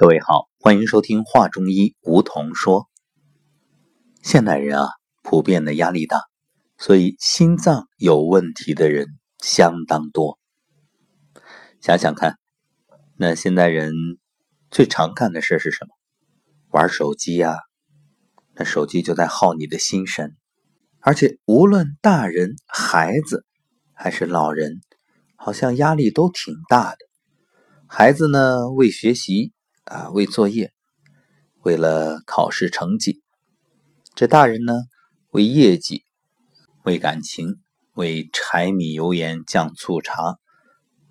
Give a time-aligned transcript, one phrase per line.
[0.00, 2.88] 各位好，欢迎收听话中医梧桐说。
[4.22, 4.90] 现代人啊，
[5.24, 6.20] 普遍的压力大，
[6.76, 9.08] 所以心脏有问题的人
[9.40, 10.38] 相当多。
[11.80, 12.38] 想想看，
[13.16, 13.92] 那现代人
[14.70, 15.88] 最常干的事是什么？
[16.68, 17.56] 玩手机呀，
[18.54, 20.36] 那手机就在耗你的心神。
[21.00, 23.44] 而且无论大人、孩子
[23.94, 24.80] 还是老人，
[25.34, 26.98] 好像压力都挺大的。
[27.88, 29.52] 孩子呢，为学习。
[29.88, 30.74] 啊，为作业，
[31.62, 33.22] 为了考试成绩；
[34.14, 34.82] 这大人呢，
[35.30, 36.04] 为业绩，
[36.82, 37.62] 为感情，
[37.94, 40.36] 为柴米油盐酱醋茶，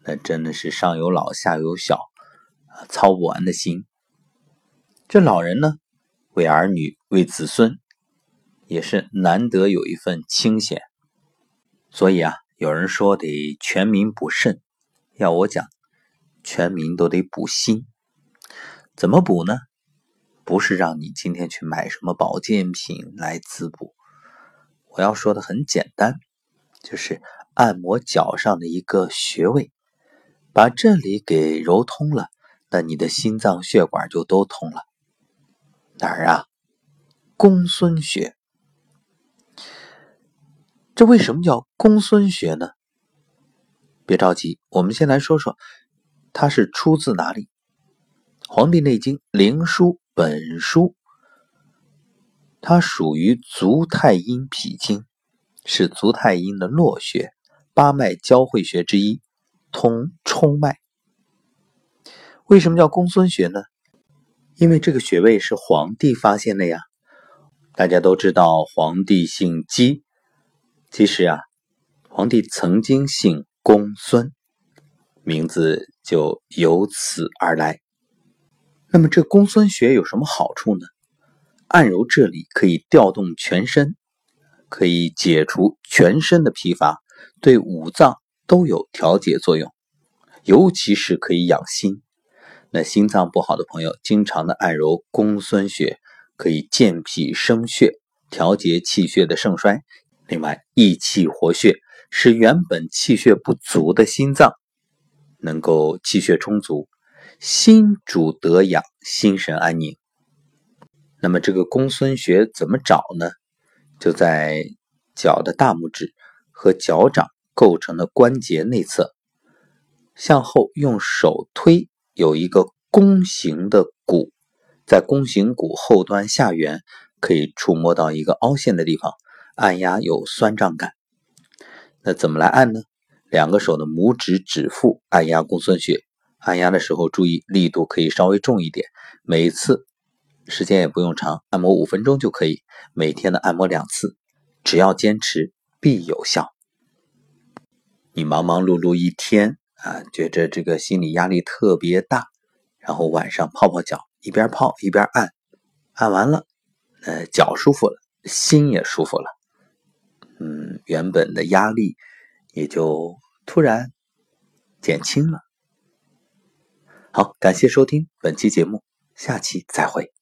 [0.03, 1.95] 那真的是上有老下有小，
[2.67, 3.85] 啊，操不完的心。
[5.07, 5.77] 这老人呢，
[6.33, 7.79] 为儿女，为子孙，
[8.67, 10.83] 也是难得有一份清闲。
[11.89, 14.61] 所以啊，有人说得全民补肾，
[15.15, 15.65] 要我讲，
[16.43, 17.87] 全民都得补心。
[18.97, 19.59] 怎么补呢？
[20.43, 23.93] 不是让你今天去买什么保健品来滋补。
[24.87, 26.15] 我要说的很简单，
[26.81, 27.21] 就是
[27.53, 29.71] 按摩脚上的一个穴位，
[30.51, 32.29] 把这里给揉通了，
[32.71, 34.81] 那你的心脏血管就都通了。
[35.99, 36.45] 哪儿啊？
[37.35, 38.35] 公孙穴。
[40.95, 42.71] 这为什么叫公孙穴呢？
[44.07, 45.55] 别着急，我们先来说说
[46.33, 47.43] 它是出自哪里。
[48.49, 50.81] 《黄帝内经·灵枢·本书》，
[52.61, 55.03] 它属于足太阴脾经，
[55.65, 57.31] 是足太阴的络穴，
[57.73, 59.19] 八脉交汇穴之一，
[59.73, 60.77] 通冲脉。
[62.45, 63.63] 为什么叫公孙穴呢？
[64.55, 66.79] 因为这个穴位是皇帝发现的呀。
[67.73, 70.03] 大家都知道皇帝姓姬，
[70.89, 71.41] 其实啊，
[72.07, 74.31] 皇帝曾经姓公孙，
[75.21, 77.81] 名字就由此而来。
[78.89, 80.85] 那么这公孙穴有什么好处呢？
[81.67, 83.95] 按揉这里可以调动全身，
[84.69, 86.97] 可以解除全身的疲乏，
[87.41, 88.15] 对五脏
[88.47, 89.73] 都有调节作用，
[90.43, 92.01] 尤其是可以养心。
[92.69, 95.97] 那心脏不好的朋友，经常的按揉公孙穴，
[96.37, 97.99] 可以健脾生血，
[98.29, 99.81] 调节气血的盛衰。
[100.27, 101.77] 另外，益气活血，
[102.09, 104.53] 使原本气血不足的心脏
[105.39, 106.87] 能够气血充足。
[107.39, 109.95] 心主得养，心神安宁。
[111.21, 113.29] 那么这个公孙穴怎么找呢？
[113.99, 114.63] 就在
[115.15, 116.15] 脚的大拇指
[116.51, 119.13] 和脚掌构成的关节内侧，
[120.15, 124.31] 向后用手推，有一个弓形的骨，
[124.87, 126.81] 在弓形骨后端下缘
[127.19, 129.13] 可以触摸到一个凹陷的地方，
[129.55, 130.93] 按压有酸胀感。
[132.01, 132.81] 那怎么来按呢？
[133.29, 136.03] 两个手的拇指指腹按压公孙穴。
[136.37, 138.87] 按压的时候注意力度可以稍微重一点，
[139.23, 139.85] 每次
[140.47, 142.61] 时间也不用长，按摩五分钟就可以。
[142.93, 144.15] 每天的按摩两次，
[144.63, 146.53] 只要坚持必有效。
[148.13, 152.25] 你忙忙碌碌一天啊，觉着这个心理压力特别大，
[152.77, 155.29] 然后晚上泡泡脚，一边泡一边按，
[155.93, 156.45] 按完了，
[157.03, 159.25] 呃，脚舒服了，心也舒服了，
[160.39, 161.95] 嗯，原本的压力
[162.53, 163.91] 也就突然
[164.81, 165.46] 减轻了。
[167.17, 168.83] 好，感谢收听本期节目，
[169.15, 170.16] 下期再会。